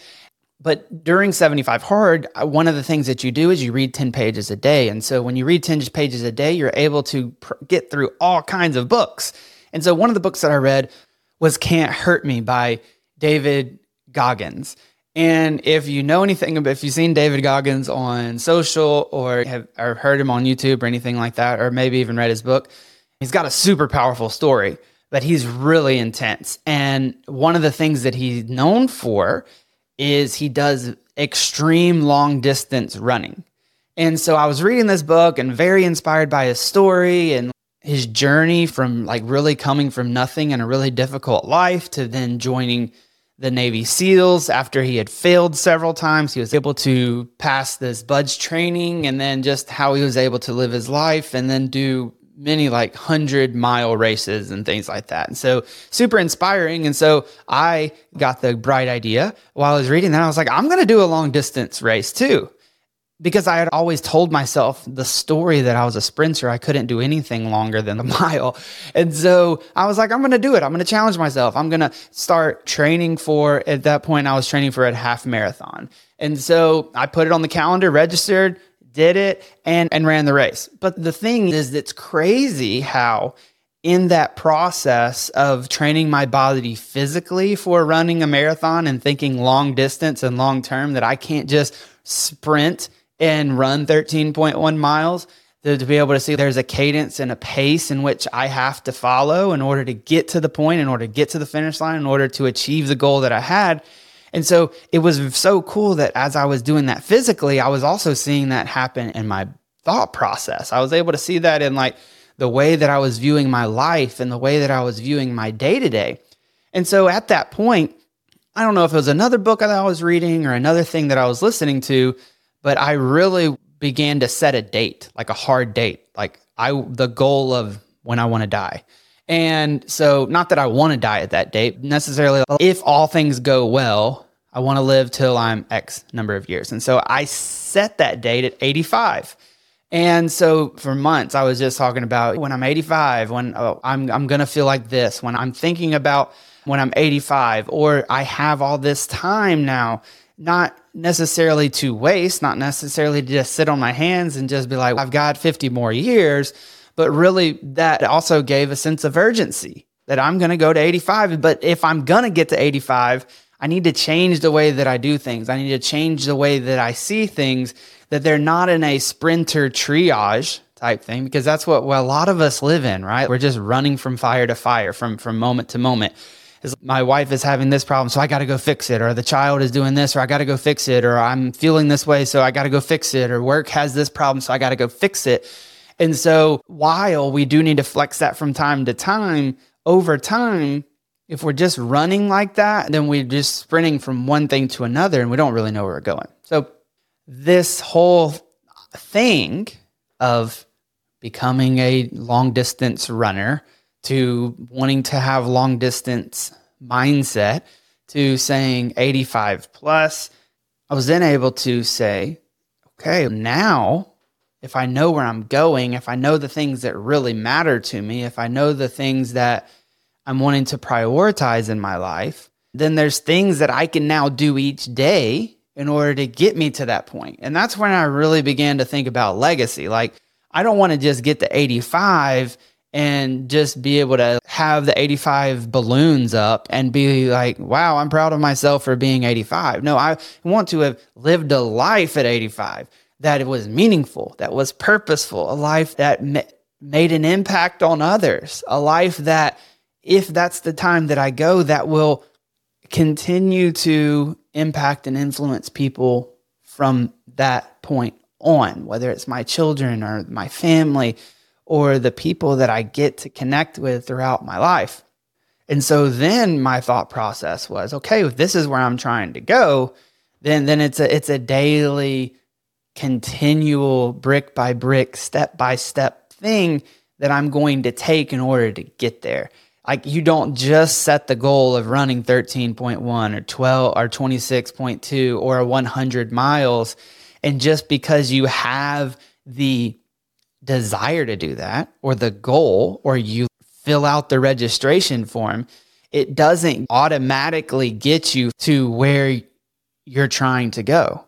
But 0.60 1.04
during 1.04 1.32
75 1.32 1.82
Hard, 1.82 2.26
uh, 2.34 2.46
one 2.46 2.66
of 2.66 2.74
the 2.74 2.82
things 2.82 3.06
that 3.06 3.22
you 3.22 3.30
do 3.30 3.50
is 3.50 3.62
you 3.62 3.72
read 3.72 3.94
10 3.94 4.10
pages 4.10 4.50
a 4.50 4.56
day. 4.56 4.88
And 4.88 5.04
so 5.04 5.22
when 5.22 5.36
you 5.36 5.44
read 5.44 5.62
10 5.62 5.80
pages 5.92 6.22
a 6.22 6.32
day, 6.32 6.52
you're 6.52 6.72
able 6.74 7.02
to 7.04 7.30
pr- 7.40 7.54
get 7.66 7.90
through 7.90 8.10
all 8.20 8.42
kinds 8.42 8.76
of 8.76 8.88
books. 8.88 9.32
And 9.72 9.84
so 9.84 9.94
one 9.94 10.10
of 10.10 10.14
the 10.14 10.20
books 10.20 10.40
that 10.40 10.50
I 10.50 10.56
read 10.56 10.90
was 11.38 11.58
Can't 11.58 11.92
Hurt 11.92 12.24
Me 12.24 12.40
by 12.40 12.80
David 13.18 13.78
Goggins. 14.10 14.76
And 15.14 15.60
if 15.64 15.88
you 15.88 16.02
know 16.02 16.22
anything 16.22 16.56
if 16.66 16.84
you've 16.84 16.94
seen 16.94 17.14
David 17.14 17.42
Goggins 17.42 17.88
on 17.88 18.38
social 18.38 19.08
or 19.10 19.44
have 19.44 19.66
or 19.76 19.94
heard 19.94 20.20
him 20.20 20.30
on 20.30 20.44
YouTube 20.44 20.82
or 20.82 20.86
anything 20.86 21.16
like 21.16 21.36
that, 21.36 21.60
or 21.60 21.70
maybe 21.70 21.98
even 21.98 22.16
read 22.16 22.30
his 22.30 22.42
book, 22.42 22.68
he's 23.18 23.32
got 23.32 23.46
a 23.46 23.50
super 23.50 23.88
powerful 23.88 24.28
story, 24.28 24.78
but 25.10 25.22
he's 25.22 25.46
really 25.46 25.98
intense. 25.98 26.58
And 26.66 27.16
one 27.26 27.56
of 27.56 27.62
the 27.62 27.72
things 27.72 28.04
that 28.04 28.14
he's 28.14 28.44
known 28.44 28.86
for 28.86 29.44
is 29.98 30.34
he 30.36 30.48
does 30.48 30.94
extreme 31.16 32.02
long 32.02 32.40
distance 32.40 32.96
running. 32.96 33.44
And 33.96 34.18
so 34.18 34.36
I 34.36 34.46
was 34.46 34.62
reading 34.62 34.86
this 34.86 35.02
book 35.02 35.38
and 35.38 35.52
very 35.52 35.84
inspired 35.84 36.30
by 36.30 36.46
his 36.46 36.60
story 36.60 37.34
and 37.34 37.50
his 37.80 38.06
journey 38.06 38.66
from 38.66 39.04
like 39.04 39.22
really 39.24 39.56
coming 39.56 39.90
from 39.90 40.12
nothing 40.12 40.52
and 40.52 40.62
a 40.62 40.66
really 40.66 40.90
difficult 40.90 41.44
life 41.44 41.90
to 41.92 42.06
then 42.06 42.38
joining 42.38 42.92
the 43.40 43.50
Navy 43.50 43.84
SEALs 43.84 44.50
after 44.50 44.82
he 44.82 44.96
had 44.96 45.08
failed 45.08 45.56
several 45.56 45.94
times. 45.94 46.34
He 46.34 46.40
was 46.40 46.54
able 46.54 46.74
to 46.74 47.28
pass 47.38 47.76
this 47.76 48.02
BUD/S 48.02 48.36
training 48.36 49.06
and 49.06 49.20
then 49.20 49.42
just 49.42 49.70
how 49.70 49.94
he 49.94 50.02
was 50.02 50.16
able 50.16 50.40
to 50.40 50.52
live 50.52 50.72
his 50.72 50.88
life 50.88 51.34
and 51.34 51.48
then 51.48 51.68
do 51.68 52.12
many 52.38 52.68
like 52.68 52.94
100 52.94 53.54
mile 53.54 53.96
races 53.96 54.50
and 54.50 54.64
things 54.64 54.88
like 54.88 55.08
that. 55.08 55.28
And 55.28 55.36
so 55.36 55.64
super 55.90 56.18
inspiring. 56.18 56.86
And 56.86 56.94
so 56.94 57.26
I 57.48 57.92
got 58.16 58.40
the 58.40 58.56
bright 58.56 58.88
idea 58.88 59.34
while 59.54 59.74
I 59.74 59.78
was 59.78 59.90
reading 59.90 60.12
that. 60.12 60.22
I 60.22 60.26
was 60.26 60.36
like, 60.36 60.50
I'm 60.50 60.66
going 60.68 60.80
to 60.80 60.86
do 60.86 61.02
a 61.02 61.04
long 61.04 61.32
distance 61.32 61.82
race 61.82 62.12
too. 62.12 62.48
Because 63.20 63.48
I 63.48 63.56
had 63.56 63.68
always 63.72 64.00
told 64.00 64.30
myself 64.30 64.84
the 64.86 65.04
story 65.04 65.62
that 65.62 65.74
I 65.74 65.84
was 65.84 65.96
a 65.96 66.00
sprinter, 66.00 66.48
I 66.48 66.56
couldn't 66.56 66.86
do 66.86 67.00
anything 67.00 67.50
longer 67.50 67.82
than 67.82 67.98
a 67.98 68.04
mile. 68.20 68.56
And 68.94 69.12
so 69.12 69.60
I 69.74 69.86
was 69.86 69.98
like, 69.98 70.12
I'm 70.12 70.20
going 70.20 70.30
to 70.30 70.38
do 70.38 70.54
it. 70.54 70.62
I'm 70.62 70.70
going 70.70 70.78
to 70.78 70.84
challenge 70.84 71.18
myself. 71.18 71.56
I'm 71.56 71.68
going 71.68 71.80
to 71.80 71.90
start 72.12 72.64
training 72.64 73.16
for, 73.16 73.64
at 73.66 73.82
that 73.82 74.04
point, 74.04 74.28
I 74.28 74.34
was 74.34 74.46
training 74.48 74.70
for 74.70 74.86
a 74.86 74.94
half 74.94 75.26
marathon. 75.26 75.90
And 76.20 76.38
so 76.38 76.92
I 76.94 77.06
put 77.06 77.26
it 77.26 77.32
on 77.32 77.42
the 77.42 77.48
calendar, 77.48 77.90
registered, 77.90 78.60
did 78.98 79.16
it 79.16 79.44
and 79.64 79.88
and 79.92 80.06
ran 80.06 80.24
the 80.24 80.34
race. 80.34 80.68
But 80.80 81.00
the 81.00 81.12
thing 81.12 81.50
is 81.50 81.72
it's 81.72 81.92
crazy 81.92 82.80
how 82.80 83.34
in 83.84 84.08
that 84.08 84.34
process 84.34 85.28
of 85.30 85.68
training 85.68 86.10
my 86.10 86.26
body 86.26 86.74
physically 86.74 87.54
for 87.54 87.86
running 87.86 88.24
a 88.24 88.26
marathon 88.26 88.88
and 88.88 89.00
thinking 89.00 89.38
long 89.38 89.76
distance 89.76 90.24
and 90.24 90.36
long 90.36 90.62
term 90.62 90.94
that 90.94 91.04
I 91.04 91.14
can't 91.14 91.48
just 91.48 91.76
sprint 92.02 92.88
and 93.20 93.56
run 93.56 93.86
13.1 93.86 94.76
miles 94.76 95.28
to, 95.62 95.78
to, 95.78 95.86
be 95.86 95.98
able 95.98 96.14
to 96.14 96.20
see 96.20 96.34
there's 96.34 96.56
a 96.56 96.62
cadence 96.64 97.20
and 97.20 97.30
a 97.30 97.36
pace 97.36 97.92
in 97.92 98.02
which 98.02 98.26
I 98.32 98.48
have 98.48 98.82
to 98.84 98.92
follow 98.92 99.52
in 99.52 99.62
order 99.62 99.84
to 99.84 99.94
get 99.94 100.28
to 100.28 100.40
the 100.40 100.48
point, 100.48 100.80
in 100.80 100.88
order 100.88 101.06
to 101.06 101.12
get 101.12 101.30
to 101.30 101.38
the 101.38 101.46
finish 101.46 101.80
line, 101.80 101.96
in 101.96 102.06
order 102.06 102.26
to 102.28 102.46
achieve 102.46 102.88
the 102.88 102.96
goal 102.96 103.20
that 103.20 103.32
I 103.32 103.40
had. 103.40 103.82
And 104.32 104.44
so 104.44 104.72
it 104.92 104.98
was 104.98 105.36
so 105.36 105.62
cool 105.62 105.94
that 105.96 106.12
as 106.14 106.36
I 106.36 106.44
was 106.44 106.62
doing 106.62 106.86
that 106.86 107.02
physically, 107.02 107.60
I 107.60 107.68
was 107.68 107.82
also 107.82 108.14
seeing 108.14 108.50
that 108.50 108.66
happen 108.66 109.10
in 109.10 109.26
my 109.26 109.48
thought 109.84 110.12
process. 110.12 110.72
I 110.72 110.80
was 110.80 110.92
able 110.92 111.12
to 111.12 111.18
see 111.18 111.38
that 111.38 111.62
in 111.62 111.74
like 111.74 111.96
the 112.36 112.48
way 112.48 112.76
that 112.76 112.90
I 112.90 112.98
was 112.98 113.18
viewing 113.18 113.50
my 113.50 113.64
life 113.64 114.20
and 114.20 114.30
the 114.30 114.38
way 114.38 114.60
that 114.60 114.70
I 114.70 114.82
was 114.82 115.00
viewing 115.00 115.34
my 115.34 115.50
day 115.50 115.78
to 115.78 115.88
day. 115.88 116.20
And 116.72 116.86
so 116.86 117.08
at 117.08 117.28
that 117.28 117.50
point, 117.50 117.94
I 118.54 118.62
don't 118.62 118.74
know 118.74 118.84
if 118.84 118.92
it 118.92 118.96
was 118.96 119.08
another 119.08 119.38
book 119.38 119.60
that 119.60 119.70
I 119.70 119.82
was 119.82 120.02
reading 120.02 120.46
or 120.46 120.52
another 120.52 120.84
thing 120.84 121.08
that 121.08 121.18
I 121.18 121.26
was 121.26 121.42
listening 121.42 121.80
to, 121.82 122.16
but 122.62 122.78
I 122.78 122.92
really 122.92 123.56
began 123.78 124.20
to 124.20 124.28
set 124.28 124.54
a 124.54 124.62
date, 124.62 125.08
like 125.16 125.30
a 125.30 125.34
hard 125.34 125.74
date, 125.74 126.06
like 126.16 126.40
I 126.56 126.72
the 126.72 127.06
goal 127.06 127.54
of 127.54 127.78
when 128.02 128.18
I 128.18 128.26
want 128.26 128.42
to 128.42 128.48
die. 128.48 128.84
And 129.28 129.88
so, 129.90 130.24
not 130.26 130.48
that 130.48 130.58
I 130.58 130.66
want 130.66 130.92
to 130.92 130.96
die 130.96 131.20
at 131.20 131.30
that 131.30 131.52
date 131.52 131.82
necessarily. 131.82 132.44
If 132.60 132.80
all 132.84 133.06
things 133.06 133.40
go 133.40 133.66
well, 133.66 134.26
I 134.52 134.60
want 134.60 134.78
to 134.78 134.80
live 134.80 135.10
till 135.10 135.36
I'm 135.36 135.66
X 135.70 136.04
number 136.12 136.34
of 136.34 136.48
years. 136.48 136.72
And 136.72 136.82
so 136.82 137.02
I 137.06 137.26
set 137.26 137.98
that 137.98 138.20
date 138.20 138.44
at 138.44 138.56
85. 138.60 139.36
And 139.90 140.32
so 140.32 140.70
for 140.70 140.94
months, 140.94 141.34
I 141.34 141.44
was 141.44 141.58
just 141.58 141.78
talking 141.78 142.02
about 142.02 142.38
when 142.38 142.52
I'm 142.52 142.62
85, 142.62 143.30
when 143.30 143.54
oh, 143.56 143.80
I'm, 143.84 144.10
I'm 144.10 144.26
going 144.26 144.40
to 144.40 144.46
feel 144.46 144.66
like 144.66 144.88
this, 144.88 145.22
when 145.22 145.36
I'm 145.36 145.52
thinking 145.52 145.94
about 145.94 146.32
when 146.64 146.80
I'm 146.80 146.92
85, 146.96 147.68
or 147.70 148.04
I 148.10 148.22
have 148.22 148.60
all 148.60 148.78
this 148.78 149.06
time 149.06 149.64
now, 149.64 150.02
not 150.36 150.76
necessarily 150.92 151.70
to 151.70 151.94
waste, 151.94 152.42
not 152.42 152.58
necessarily 152.58 153.22
to 153.22 153.28
just 153.28 153.52
sit 153.52 153.68
on 153.68 153.78
my 153.78 153.92
hands 153.92 154.36
and 154.36 154.48
just 154.48 154.68
be 154.68 154.76
like, 154.76 154.96
I've 154.96 155.10
got 155.10 155.38
50 155.38 155.68
more 155.70 155.92
years 155.92 156.52
but 156.98 157.12
really 157.12 157.60
that 157.62 158.02
also 158.02 158.42
gave 158.42 158.72
a 158.72 158.76
sense 158.76 159.04
of 159.04 159.16
urgency 159.16 159.86
that 160.08 160.18
I'm 160.18 160.38
going 160.38 160.50
to 160.50 160.56
go 160.56 160.72
to 160.72 160.80
85. 160.80 161.40
But 161.40 161.62
if 161.62 161.84
I'm 161.84 162.04
going 162.04 162.24
to 162.24 162.30
get 162.30 162.48
to 162.48 162.60
85, 162.60 163.24
I 163.60 163.68
need 163.68 163.84
to 163.84 163.92
change 163.92 164.40
the 164.40 164.50
way 164.50 164.72
that 164.72 164.88
I 164.88 164.96
do 164.96 165.16
things. 165.16 165.48
I 165.48 165.58
need 165.58 165.68
to 165.68 165.78
change 165.78 166.24
the 166.24 166.34
way 166.34 166.58
that 166.58 166.80
I 166.80 166.90
see 166.90 167.28
things, 167.28 167.72
that 168.10 168.24
they're 168.24 168.36
not 168.36 168.68
in 168.68 168.82
a 168.82 168.98
sprinter 168.98 169.70
triage 169.70 170.58
type 170.74 171.04
thing, 171.04 171.22
because 171.22 171.44
that's 171.44 171.68
what 171.68 171.84
well, 171.84 172.02
a 172.02 172.04
lot 172.04 172.28
of 172.28 172.40
us 172.40 172.62
live 172.62 172.84
in, 172.84 173.04
right? 173.04 173.28
We're 173.28 173.38
just 173.38 173.58
running 173.58 173.96
from 173.96 174.16
fire 174.16 174.48
to 174.48 174.56
fire, 174.56 174.92
from, 174.92 175.18
from 175.18 175.38
moment 175.38 175.68
to 175.68 175.78
moment. 175.78 176.14
Is 176.64 176.74
my 176.82 177.04
wife 177.04 177.30
is 177.30 177.44
having 177.44 177.70
this 177.70 177.84
problem, 177.84 178.08
so 178.08 178.20
I 178.20 178.26
got 178.26 178.40
to 178.40 178.46
go 178.46 178.58
fix 178.58 178.90
it, 178.90 179.00
or 179.00 179.14
the 179.14 179.22
child 179.22 179.62
is 179.62 179.70
doing 179.70 179.94
this, 179.94 180.16
or 180.16 180.20
I 180.20 180.26
got 180.26 180.38
to 180.38 180.44
go 180.44 180.56
fix 180.56 180.88
it, 180.88 181.04
or 181.04 181.16
I'm 181.16 181.52
feeling 181.52 181.86
this 181.86 182.08
way, 182.08 182.24
so 182.24 182.42
I 182.42 182.50
got 182.50 182.64
to 182.64 182.70
go 182.70 182.80
fix 182.80 183.14
it, 183.14 183.30
or 183.30 183.40
work 183.40 183.68
has 183.68 183.94
this 183.94 184.08
problem, 184.08 184.40
so 184.40 184.52
I 184.52 184.58
got 184.58 184.70
to 184.70 184.76
go 184.76 184.88
fix 184.88 185.28
it. 185.28 185.46
And 185.98 186.14
so, 186.14 186.62
while 186.66 187.32
we 187.32 187.44
do 187.44 187.62
need 187.62 187.78
to 187.78 187.84
flex 187.84 188.18
that 188.18 188.36
from 188.36 188.54
time 188.54 188.84
to 188.84 188.94
time, 188.94 189.56
over 189.84 190.16
time, 190.16 190.84
if 191.28 191.42
we're 191.42 191.52
just 191.52 191.76
running 191.76 192.28
like 192.28 192.54
that, 192.54 192.92
then 192.92 193.06
we're 193.06 193.24
just 193.24 193.56
sprinting 193.56 193.98
from 193.98 194.26
one 194.26 194.48
thing 194.48 194.68
to 194.68 194.84
another 194.84 195.20
and 195.20 195.30
we 195.30 195.36
don't 195.36 195.52
really 195.52 195.70
know 195.70 195.84
where 195.84 195.94
we're 195.94 196.00
going. 196.00 196.28
So, 196.42 196.70
this 197.26 197.80
whole 197.80 198.34
thing 198.92 199.68
of 200.20 200.66
becoming 201.20 201.78
a 201.78 202.08
long 202.12 202.52
distance 202.52 203.10
runner 203.10 203.62
to 204.04 204.54
wanting 204.70 205.02
to 205.02 205.16
have 205.16 205.46
long 205.46 205.78
distance 205.78 206.52
mindset 206.82 207.62
to 208.08 208.36
saying 208.36 208.94
85 208.96 209.72
plus, 209.72 210.30
I 210.88 210.94
was 210.94 211.06
then 211.06 211.22
able 211.22 211.52
to 211.52 211.82
say, 211.82 212.40
okay, 213.00 213.28
now 213.28 214.07
if 214.62 214.76
I 214.76 214.86
know 214.86 215.10
where 215.10 215.24
I'm 215.24 215.44
going, 215.44 215.94
if 215.94 216.08
I 216.08 216.16
know 216.16 216.36
the 216.36 216.48
things 216.48 216.82
that 216.82 216.96
really 216.96 217.32
matter 217.32 217.78
to 217.80 218.02
me, 218.02 218.24
if 218.24 218.38
I 218.38 218.48
know 218.48 218.72
the 218.72 218.88
things 218.88 219.34
that 219.34 219.68
I'm 220.26 220.40
wanting 220.40 220.64
to 220.66 220.78
prioritize 220.78 221.68
in 221.68 221.80
my 221.80 221.96
life, 221.96 222.50
then 222.74 222.94
there's 222.94 223.18
things 223.18 223.60
that 223.60 223.70
I 223.70 223.86
can 223.86 224.06
now 224.06 224.28
do 224.28 224.58
each 224.58 224.92
day 224.94 225.56
in 225.76 225.88
order 225.88 226.14
to 226.16 226.26
get 226.26 226.56
me 226.56 226.70
to 226.72 226.86
that 226.86 227.06
point. 227.06 227.38
And 227.40 227.54
that's 227.54 227.76
when 227.76 227.92
I 227.92 228.02
really 228.02 228.42
began 228.42 228.78
to 228.78 228.84
think 228.84 229.06
about 229.06 229.38
legacy. 229.38 229.88
Like, 229.88 230.14
I 230.50 230.62
don't 230.62 230.78
want 230.78 230.92
to 230.92 230.98
just 230.98 231.22
get 231.22 231.40
to 231.40 231.56
85 231.56 232.58
and 232.92 233.48
just 233.48 233.80
be 233.80 234.00
able 234.00 234.16
to 234.16 234.40
have 234.46 234.86
the 234.86 234.98
85 234.98 235.70
balloons 235.70 236.34
up 236.34 236.66
and 236.70 236.90
be 236.90 237.30
like, 237.30 237.58
wow, 237.58 237.98
I'm 237.98 238.08
proud 238.08 238.32
of 238.32 238.40
myself 238.40 238.82
for 238.82 238.96
being 238.96 239.24
85. 239.24 239.84
No, 239.84 239.96
I 239.96 240.16
want 240.42 240.68
to 240.68 240.80
have 240.80 241.00
lived 241.14 241.52
a 241.52 241.60
life 241.60 242.16
at 242.16 242.26
85 242.26 242.88
that 243.20 243.40
it 243.40 243.46
was 243.46 243.68
meaningful, 243.68 244.34
that 244.38 244.52
was 244.52 244.72
purposeful, 244.72 245.50
a 245.50 245.54
life 245.54 245.96
that 245.96 246.24
ma- 246.24 246.42
made 246.80 247.12
an 247.12 247.24
impact 247.24 247.82
on 247.82 248.00
others, 248.00 248.62
a 248.68 248.80
life 248.80 249.16
that 249.18 249.58
if 250.02 250.28
that's 250.28 250.60
the 250.60 250.72
time 250.72 251.08
that 251.08 251.18
I 251.18 251.30
go, 251.30 251.62
that 251.62 251.88
will 251.88 252.24
continue 252.90 253.72
to 253.72 254.38
impact 254.54 255.06
and 255.06 255.16
influence 255.16 255.68
people 255.68 256.34
from 256.62 257.12
that 257.34 257.82
point 257.82 258.14
on, 258.38 258.86
whether 258.86 259.10
it's 259.10 259.28
my 259.28 259.42
children 259.42 260.02
or 260.02 260.24
my 260.28 260.48
family 260.48 261.16
or 261.66 261.98
the 261.98 262.12
people 262.12 262.56
that 262.56 262.70
I 262.70 262.82
get 262.82 263.18
to 263.18 263.28
connect 263.28 263.78
with 263.78 264.06
throughout 264.06 264.44
my 264.44 264.58
life. 264.58 265.02
And 265.68 265.84
so 265.84 266.08
then 266.08 266.62
my 266.62 266.80
thought 266.80 267.10
process 267.10 267.68
was, 267.68 267.92
okay, 267.92 268.24
if 268.24 268.36
this 268.36 268.54
is 268.54 268.66
where 268.66 268.80
I'm 268.80 268.96
trying 268.96 269.34
to 269.34 269.40
go, 269.40 269.94
then 270.40 270.64
then 270.64 270.80
it's 270.80 271.00
a 271.00 271.14
it's 271.14 271.28
a 271.28 271.38
daily 271.38 272.36
continual 272.98 274.12
brick 274.12 274.56
by 274.56 274.72
brick, 274.72 275.16
step 275.16 275.56
by 275.56 275.76
step 275.76 276.32
thing 276.32 276.82
that 277.20 277.30
I'm 277.30 277.48
going 277.50 277.84
to 277.84 277.92
take 277.92 278.32
in 278.32 278.40
order 278.40 278.72
to 278.72 278.82
get 278.82 279.22
there. 279.22 279.50
Like 279.86 280.04
you 280.04 280.20
don't 280.20 280.56
just 280.56 281.02
set 281.02 281.28
the 281.28 281.36
goal 281.36 281.76
of 281.76 281.86
running 281.86 282.24
13.1 282.24 283.36
or 283.36 283.40
12 283.40 283.92
or 283.96 284.08
26.2 284.08 285.40
or 285.40 285.64
100 285.64 286.32
miles 286.32 286.96
and 287.44 287.60
just 287.60 287.88
because 287.88 288.32
you 288.32 288.46
have 288.46 289.16
the 289.46 289.96
desire 290.64 291.24
to 291.24 291.36
do 291.36 291.54
that 291.54 291.92
or 292.02 292.16
the 292.16 292.32
goal 292.32 293.00
or 293.04 293.16
you 293.16 293.46
fill 293.84 294.04
out 294.04 294.28
the 294.28 294.40
registration 294.40 295.24
form 295.24 295.68
it 296.10 296.34
doesn't 296.34 296.86
automatically 296.90 297.90
get 297.90 298.34
you 298.34 298.50
to 298.58 298.90
where 298.90 299.40
you're 300.04 300.28
trying 300.28 300.72
to 300.72 300.82
go 300.82 301.24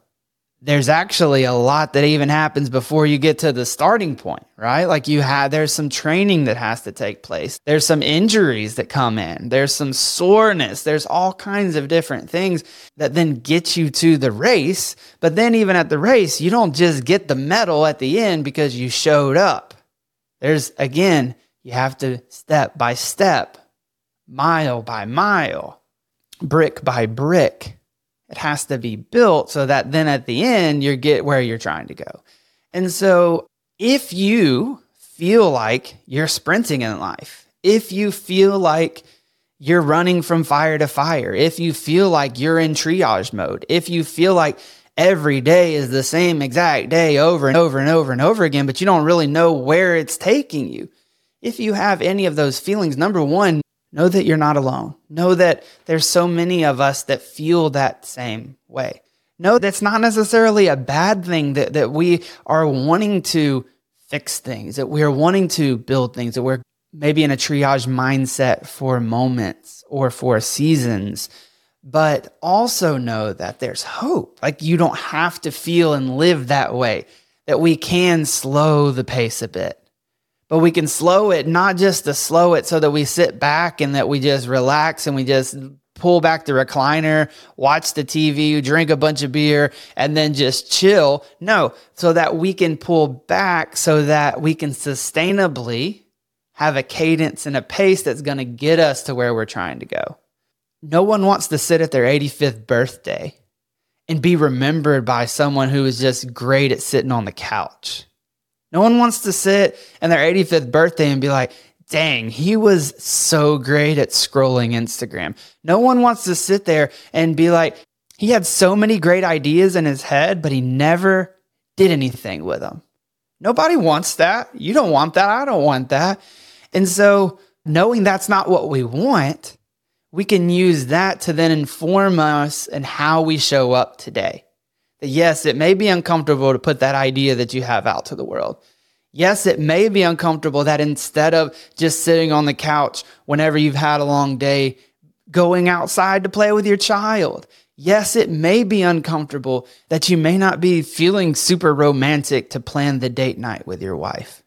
there's 0.63 0.91
actually 0.91 1.45
a 1.45 1.55
lot 1.55 1.95
that 1.95 2.05
even 2.05 2.29
happens 2.29 2.69
before 2.69 3.07
you 3.07 3.17
get 3.17 3.39
to 3.39 3.53
the 3.53 3.65
starting 3.65 4.15
point, 4.15 4.47
right? 4.59 4.85
Like 4.85 5.09
you 5.09 5.23
had, 5.23 5.51
there's 5.51 5.73
some 5.73 5.89
training 5.89 6.45
that 6.45 6.59
has 6.59 6.83
to 6.83 6.93
take 6.93 7.23
place. 7.23 7.59
There's 7.65 7.87
some 7.87 8.03
injuries 8.03 8.75
that 8.75 8.91
come 8.91 9.19
in. 9.19 9.49
There's 9.49 9.75
some 9.75 9.95
soreness. 9.95 10.83
There's 10.83 11.07
all 11.07 11.33
kinds 11.33 11.77
of 11.77 11.89
different 11.89 12.29
things 12.29 12.63
that 12.99 13.15
then 13.15 13.37
get 13.37 13.77
you 13.79 13.89
to 13.91 14.19
the 14.19 14.31
race. 14.31 14.97
But 15.21 15.35
then 15.35 15.55
even 15.55 15.77
at 15.77 15.89
the 15.89 15.99
race, 15.99 16.43
you 16.43 16.51
don't 16.51 16.77
just 16.77 17.05
get 17.07 17.27
the 17.27 17.35
medal 17.35 17.87
at 17.87 17.99
the 17.99 18.21
end 18.21 18.45
because 18.45 18.79
you 18.79 18.91
showed 18.91 19.39
up. 19.39 19.73
There's 20.43 20.73
again, 20.79 21.37
you 21.63 21.73
have 21.73 21.97
to 21.99 22.23
step 22.29 22.77
by 22.77 22.95
step, 22.95 23.57
mile 24.29 24.83
by 24.83 25.07
mile, 25.07 25.81
brick 26.43 26.85
by 26.85 27.07
brick 27.07 27.80
it 28.31 28.39
has 28.39 28.65
to 28.67 28.79
be 28.79 28.97
built 28.97 29.51
so 29.51 29.67
that 29.67 29.93
then 29.93 30.09
at 30.09 30.27
the 30.27 30.43
end 30.43 30.85
you 30.85 30.97
get 30.97 31.25
where 31.25 31.41
you're 31.41 31.59
trying 31.59 31.89
to 31.89 31.95
go. 31.95 32.23
And 32.73 32.91
so 32.91 33.47
if 33.79 34.13
you 34.13 34.81
feel 34.99 35.51
like 35.51 35.97
you're 36.07 36.29
sprinting 36.29 36.83
in 36.83 37.01
life, 37.01 37.47
if 37.63 37.93
you 37.93 38.13
feel 38.13 38.59
like 38.59 39.03
you're 39.59 39.83
running 39.83 40.23
from 40.23 40.45
fire 40.45 40.79
to 40.79 40.87
fire, 40.87 41.35
if 41.35 41.59
you 41.59 41.75
feel 41.75 42.09
like 42.09 42.39
you're 42.39 42.59
in 42.59 42.73
triage 42.73 43.33
mode, 43.33 43.67
if 43.69 43.91
you 43.91 44.05
feel 44.05 44.35
like 44.35 44.59
every 44.97 45.41
day 45.41 45.75
is 45.75 45.91
the 45.91 46.03
same 46.03 46.41
exact 46.41 46.89
day 46.89 47.19
over 47.19 47.49
and 47.49 47.57
over 47.57 47.79
and 47.79 47.89
over 47.89 48.13
and 48.13 48.21
over 48.21 48.45
again, 48.45 48.67
but 48.67 48.81
you 48.81 48.85
don't 48.85 49.05
really 49.05 49.27
know 49.27 49.53
where 49.53 49.97
it's 49.97 50.17
taking 50.17 50.69
you. 50.69 50.89
If 51.43 51.59
you 51.59 51.73
have 51.73 52.01
any 52.01 52.27
of 52.27 52.37
those 52.37 52.61
feelings, 52.61 52.97
number 52.97 53.23
one, 53.23 53.61
Know 53.93 54.09
that 54.09 54.25
you're 54.25 54.37
not 54.37 54.57
alone. 54.57 54.95
Know 55.09 55.35
that 55.35 55.65
there's 55.87 56.07
so 56.09 56.29
many 56.29 56.65
of 56.65 56.81
us 56.81 57.03
that 57.05 57.23
feel 57.23 57.71
that 57.71 58.05
same 58.05 58.57
way. 58.69 59.03
Know 59.39 59.59
that's 59.59 59.83
not 59.83 60.01
necessarily 60.01 60.69
a 60.69 60.77
bad 60.77 61.25
thing 61.25 61.55
that, 61.55 61.73
that 61.73 61.91
we 61.91 62.23
are 62.47 62.67
wanting 62.67 63.23
to 63.23 63.67
fix 64.09 64.39
things, 64.39 64.77
that 64.77 64.89
we're 64.89 65.11
wanting 65.11 65.49
to 65.49 65.79
build 65.79 66.15
things, 66.15 66.35
that 66.35 66.43
we're 66.43 66.63
maybe 66.93 67.25
in 67.25 67.31
a 67.31 67.37
triage 67.37 67.87
mindset 67.87 68.67
for 68.67 69.01
moments 69.01 69.83
or 69.89 70.11
for 70.11 70.39
seasons. 70.41 71.29
But 71.83 72.37
also 72.43 72.97
know 72.97 73.33
that 73.33 73.59
there's 73.59 73.83
hope. 73.83 74.39
Like 74.43 74.63
you 74.63 74.77
don't 74.77 74.99
have 74.99 75.41
to 75.41 75.51
feel 75.51 75.95
and 75.95 76.17
live 76.17 76.49
that 76.49 76.75
way, 76.75 77.07
that 77.47 77.59
we 77.59 77.75
can 77.75 78.27
slow 78.27 78.91
the 78.91 79.05
pace 79.05 79.43
a 79.43 79.49
bit 79.49 79.80
but 80.51 80.59
we 80.59 80.73
can 80.73 80.89
slow 80.89 81.31
it, 81.31 81.47
not 81.47 81.77
just 81.77 82.05
to 82.05 82.13
slow 82.13 82.55
it 82.55 82.67
so 82.67 82.81
that 82.81 82.91
we 82.91 83.05
sit 83.05 83.39
back 83.39 83.81
and 83.81 83.95
that 83.95 84.09
we 84.09 84.19
just 84.19 84.49
relax 84.49 85.07
and 85.07 85.15
we 85.15 85.25
just 85.25 85.57
pull 85.95 86.21
back 86.21 86.45
the 86.45 86.53
recliner, 86.53 87.31
watch 87.57 87.95
the 87.95 88.03
TV, 88.03 88.63
drink 88.63 88.91
a 88.91 88.97
bunch 88.97 89.23
of 89.23 89.31
beer, 89.31 89.73
and 89.97 90.17
then 90.17 90.35
just 90.35 90.71
chill. 90.71 91.25
No, 91.39 91.73
so 91.95 92.13
that 92.13 92.37
we 92.37 92.53
can 92.53 92.77
pull 92.77 93.07
back 93.07 93.77
so 93.77 94.03
that 94.07 94.41
we 94.41 94.57
can 94.57 94.71
sustainably 94.71 96.03
have 96.55 96.77
a 96.77 96.83
cadence 96.83 97.47
and 97.47 97.57
a 97.57 97.63
pace 97.63 98.03
that's 98.03 98.23
going 98.23 98.39
to 98.39 98.45
get 98.45 98.81
us 98.81 99.05
to 99.05 99.15
where 99.15 99.33
we're 99.33 99.47
trying 99.47 99.79
to 99.79 99.87
go. 99.87 100.19
No 100.83 101.05
one 101.05 101.25
wants 101.25 101.47
to 101.49 101.59
sit 101.59 101.81
at 101.81 101.93
their 101.93 102.05
85th 102.05 102.67
birthday 102.67 103.37
and 104.09 104.21
be 104.21 104.35
remembered 104.35 105.05
by 105.05 105.27
someone 105.27 105.69
who 105.69 105.85
is 105.85 106.01
just 106.01 106.35
great 106.35 106.73
at 106.73 106.83
sitting 106.83 107.13
on 107.13 107.25
the 107.25 107.33
couch. 107.33 108.07
No 108.73 108.81
one 108.81 108.99
wants 108.99 109.21
to 109.23 109.33
sit 109.33 109.77
in 110.01 110.11
their 110.11 110.33
85th 110.33 110.71
birthday 110.71 111.11
and 111.11 111.21
be 111.21 111.29
like, 111.29 111.53
dang, 111.89 112.31
he 112.31 112.57
was 112.57 112.95
so 113.03 113.59
great 113.59 113.99
at 113.99 114.11
scrolling 114.11 114.73
Instagram. 114.73 115.37
No 115.65 115.81
one 115.81 116.03
wants 116.03 116.25
to 116.25 116.35
sit 116.35 116.65
there 116.65 116.91
and 117.13 117.37
be 117.37 117.51
like, 117.51 117.77
he 118.17 118.31
had 118.31 118.47
so 118.47 118.77
many 118.77 118.99
great 118.99 119.25
ideas 119.25 119.77
in 119.77 119.85
his 119.85 120.03
head, 120.03 120.41
but 120.41 120.53
he 120.53 120.61
never 120.61 121.35
did 121.77 121.91
anything 121.91 122.45
with 122.45 122.61
them. 122.61 122.83
Nobody 123.41 123.77
wants 123.77 124.17
that. 124.17 124.51
You 124.55 124.75
don't 124.75 124.91
want 124.91 125.15
that. 125.15 125.29
I 125.29 125.45
don't 125.45 125.65
want 125.65 125.89
that. 125.89 126.21
And 126.73 126.87
so, 126.87 127.41
knowing 127.65 128.05
that's 128.05 128.29
not 128.29 128.49
what 128.49 128.69
we 128.69 128.85
want, 128.85 129.57
we 130.13 130.25
can 130.25 130.51
use 130.51 130.87
that 130.87 131.23
to 131.23 131.33
then 131.33 131.51
inform 131.51 132.19
us 132.19 132.67
and 132.67 132.85
how 132.85 133.23
we 133.23 133.39
show 133.39 133.73
up 133.73 133.97
today 133.97 134.45
that 135.01 135.09
yes, 135.09 135.47
it 135.47 135.57
may 135.57 135.75
be 135.75 135.89
uncomfortable 135.89 136.53
to 136.53 136.59
put 136.59 136.81
that 136.81 136.95
idea 136.95 137.35
that 137.37 137.55
you 137.55 137.63
have 137.63 137.87
out 137.87 138.07
to 138.07 138.17
the 138.17 138.25
world. 138.25 138.63
Yes, 139.13 139.47
it 139.47 139.59
may 139.59 139.89
be 139.89 140.03
uncomfortable 140.03 140.65
that 140.65 140.81
instead 140.81 141.35
of 141.35 141.57
just 141.77 142.05
sitting 142.05 142.31
on 142.31 142.45
the 142.45 142.55
couch 142.55 143.03
whenever 143.25 143.59
you've 143.59 143.75
had 143.75 144.01
a 144.01 144.05
long 144.05 144.39
day, 144.39 144.79
going 145.31 145.69
outside 145.69 146.25
to 146.25 146.31
play 146.31 146.53
with 146.53 146.67
your 146.67 146.77
child. 146.77 147.47
Yes, 147.77 148.15
it 148.15 148.31
may 148.31 148.63
be 148.63 148.83
uncomfortable 148.83 149.67
that 149.89 150.09
you 150.09 150.17
may 150.17 150.37
not 150.37 150.61
be 150.61 150.83
feeling 150.83 151.35
super 151.35 151.75
romantic 151.75 152.51
to 152.51 152.61
plan 152.61 152.99
the 152.99 153.09
date 153.09 153.39
night 153.39 153.67
with 153.67 153.83
your 153.83 153.97
wife. 153.97 154.43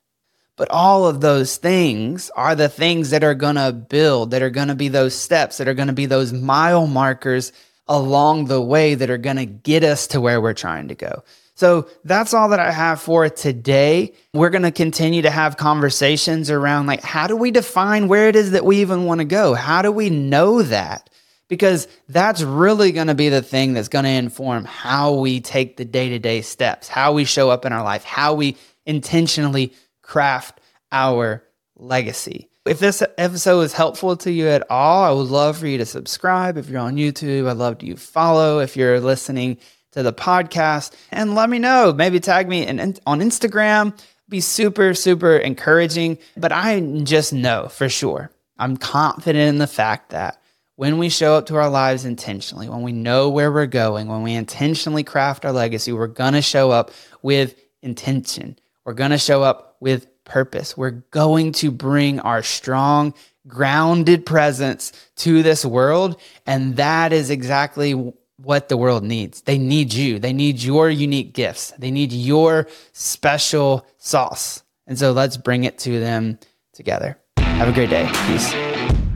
But 0.56 0.70
all 0.70 1.08
of 1.08 1.20
those 1.20 1.58
things 1.58 2.30
are 2.36 2.54
the 2.54 2.70
things 2.70 3.10
that 3.10 3.24
are 3.24 3.34
going 3.34 3.56
to 3.56 3.72
build, 3.72 4.32
that 4.32 4.44
are 4.44 4.52
going 4.52 4.68
to 4.68 4.76
be 4.76 4.88
those 4.88 5.16
steps, 5.16 5.58
that 5.58 5.68
are 5.68 5.74
going 5.74 5.88
to 5.88 5.94
be 5.94 6.06
those 6.06 6.32
mile 6.32 6.86
markers 6.86 7.52
along 7.88 8.46
the 8.46 8.62
way 8.62 8.96
that 8.96 9.10
are 9.10 9.18
going 9.18 9.38
to 9.38 9.46
get 9.46 9.84
us 9.84 10.08
to 10.08 10.22
where 10.22 10.42
we're 10.42 10.54
trying 10.54 10.88
to 10.88 10.96
go. 10.96 11.24
So 11.56 11.88
that's 12.04 12.34
all 12.34 12.50
that 12.50 12.60
I 12.60 12.72
have 12.72 13.00
for 13.02 13.30
today. 13.30 14.14
We're 14.34 14.50
going 14.50 14.64
to 14.64 14.72
continue 14.72 15.22
to 15.22 15.30
have 15.30 15.58
conversations 15.58 16.50
around 16.50 16.88
like, 16.88 17.02
how 17.02 17.28
do 17.28 17.36
we 17.36 17.52
define 17.52 18.08
where 18.08 18.28
it 18.28 18.36
is 18.36 18.52
that 18.52 18.66
we 18.66 18.82
even 18.82 19.06
want 19.06 19.20
to 19.20 19.26
go? 19.26 19.54
How 19.54 19.82
do 19.82 19.92
we 19.92 20.10
know 20.10 20.64
that? 20.64 21.10
Because 21.50 21.88
that's 22.10 22.42
really 22.42 22.92
going 22.92 23.08
to 23.08 23.16
be 23.16 23.30
the 23.30 23.44
thing 23.44 23.74
that's 23.74 23.90
going 23.90 24.06
to 24.06 24.12
inform 24.12 24.66
how 24.66 25.14
we 25.14 25.42
take 25.42 25.78
the 25.78 25.86
day 25.86 26.10
to 26.10 26.20
day 26.20 26.42
steps, 26.42 26.88
how 26.88 27.14
we 27.14 27.26
show 27.26 27.52
up 27.52 27.66
in 27.66 27.74
our 27.74 27.84
life, 27.84 28.04
how 28.04 28.34
we 28.34 28.58
intentionally 28.86 29.74
craft 30.02 30.60
our 30.92 31.44
legacy. 31.76 32.50
If 32.66 32.80
this 32.80 33.04
episode 33.18 33.58
was 33.60 33.74
helpful 33.74 34.16
to 34.16 34.32
you 34.32 34.48
at 34.48 34.64
all, 34.72 35.04
I 35.04 35.12
would 35.12 35.28
love 35.28 35.58
for 35.58 35.68
you 35.68 35.78
to 35.80 35.86
subscribe. 35.86 36.58
If 36.58 36.70
you're 36.70 36.80
on 36.80 36.96
YouTube, 36.96 37.50
I'd 37.50 37.58
love 37.58 37.84
you 37.84 37.96
to 37.96 38.00
follow. 38.00 38.60
If 38.60 38.78
you're 38.78 39.02
listening 39.02 39.58
to 39.92 40.02
the 40.02 40.14
podcast, 40.14 40.94
and 41.12 41.36
let 41.36 41.50
me 41.50 41.60
know. 41.60 41.92
Maybe 41.92 42.22
tag 42.22 42.48
me 42.48 42.66
in, 42.66 42.80
on 43.06 43.20
Instagram. 43.20 44.00
Be 44.30 44.40
super, 44.40 44.94
super 44.94 45.36
encouraging. 45.36 46.20
But 46.38 46.54
I 46.54 46.80
just 47.04 47.34
know 47.34 47.68
for 47.68 47.90
sure, 47.90 48.32
I'm 48.58 48.78
confident 48.78 49.50
in 49.50 49.58
the 49.58 49.68
fact 49.68 50.12
that 50.12 50.42
when 50.78 50.98
we 50.98 51.10
show 51.10 51.36
up 51.36 51.48
to 51.48 51.58
our 51.58 51.70
lives 51.70 52.06
intentionally, 52.06 52.70
when 52.70 52.82
we 52.82 52.94
know 52.94 53.30
where 53.30 53.52
we're 53.52 53.66
going, 53.66 54.08
when 54.08 54.24
we 54.24 54.36
intentionally 54.36 55.04
craft 55.04 55.44
our 55.44 55.52
legacy, 55.52 55.92
we're 55.92 56.08
going 56.08 56.34
to 56.34 56.42
show 56.42 56.72
up 56.72 56.92
with 57.22 57.56
intention. 57.82 58.58
We're 58.86 58.94
going 58.94 59.12
to 59.12 59.18
show 59.18 59.44
up 59.44 59.76
with 59.82 60.08
purpose. 60.26 60.78
We're 60.78 61.04
going 61.12 61.52
to 61.54 61.72
bring 61.72 62.20
our 62.20 62.44
strong, 62.44 63.14
grounded 63.48 64.26
presence 64.26 64.92
to 65.18 65.44
this 65.44 65.66
world. 65.66 66.20
And 66.46 66.76
that 66.78 67.14
is 67.14 67.30
exactly 67.30 68.14
what 68.38 68.70
the 68.70 68.78
world 68.78 69.04
needs. 69.04 69.42
They 69.42 69.58
need 69.58 69.94
you. 69.94 70.20
They 70.20 70.34
need 70.34 70.62
your 70.62 70.90
unique 70.90 71.34
gifts. 71.34 71.72
They 71.78 71.92
need 71.92 72.12
your 72.12 72.68
special 72.92 73.86
sauce. 73.98 74.64
And 74.88 74.98
so 74.98 75.12
let's 75.12 75.38
bring 75.38 75.64
it 75.64 75.78
to 75.80 76.00
them 76.00 76.40
together. 76.74 77.18
Have 77.38 77.70
a 77.70 77.74
great 77.74 77.90
day. 77.90 78.10
Peace. 78.28 79.03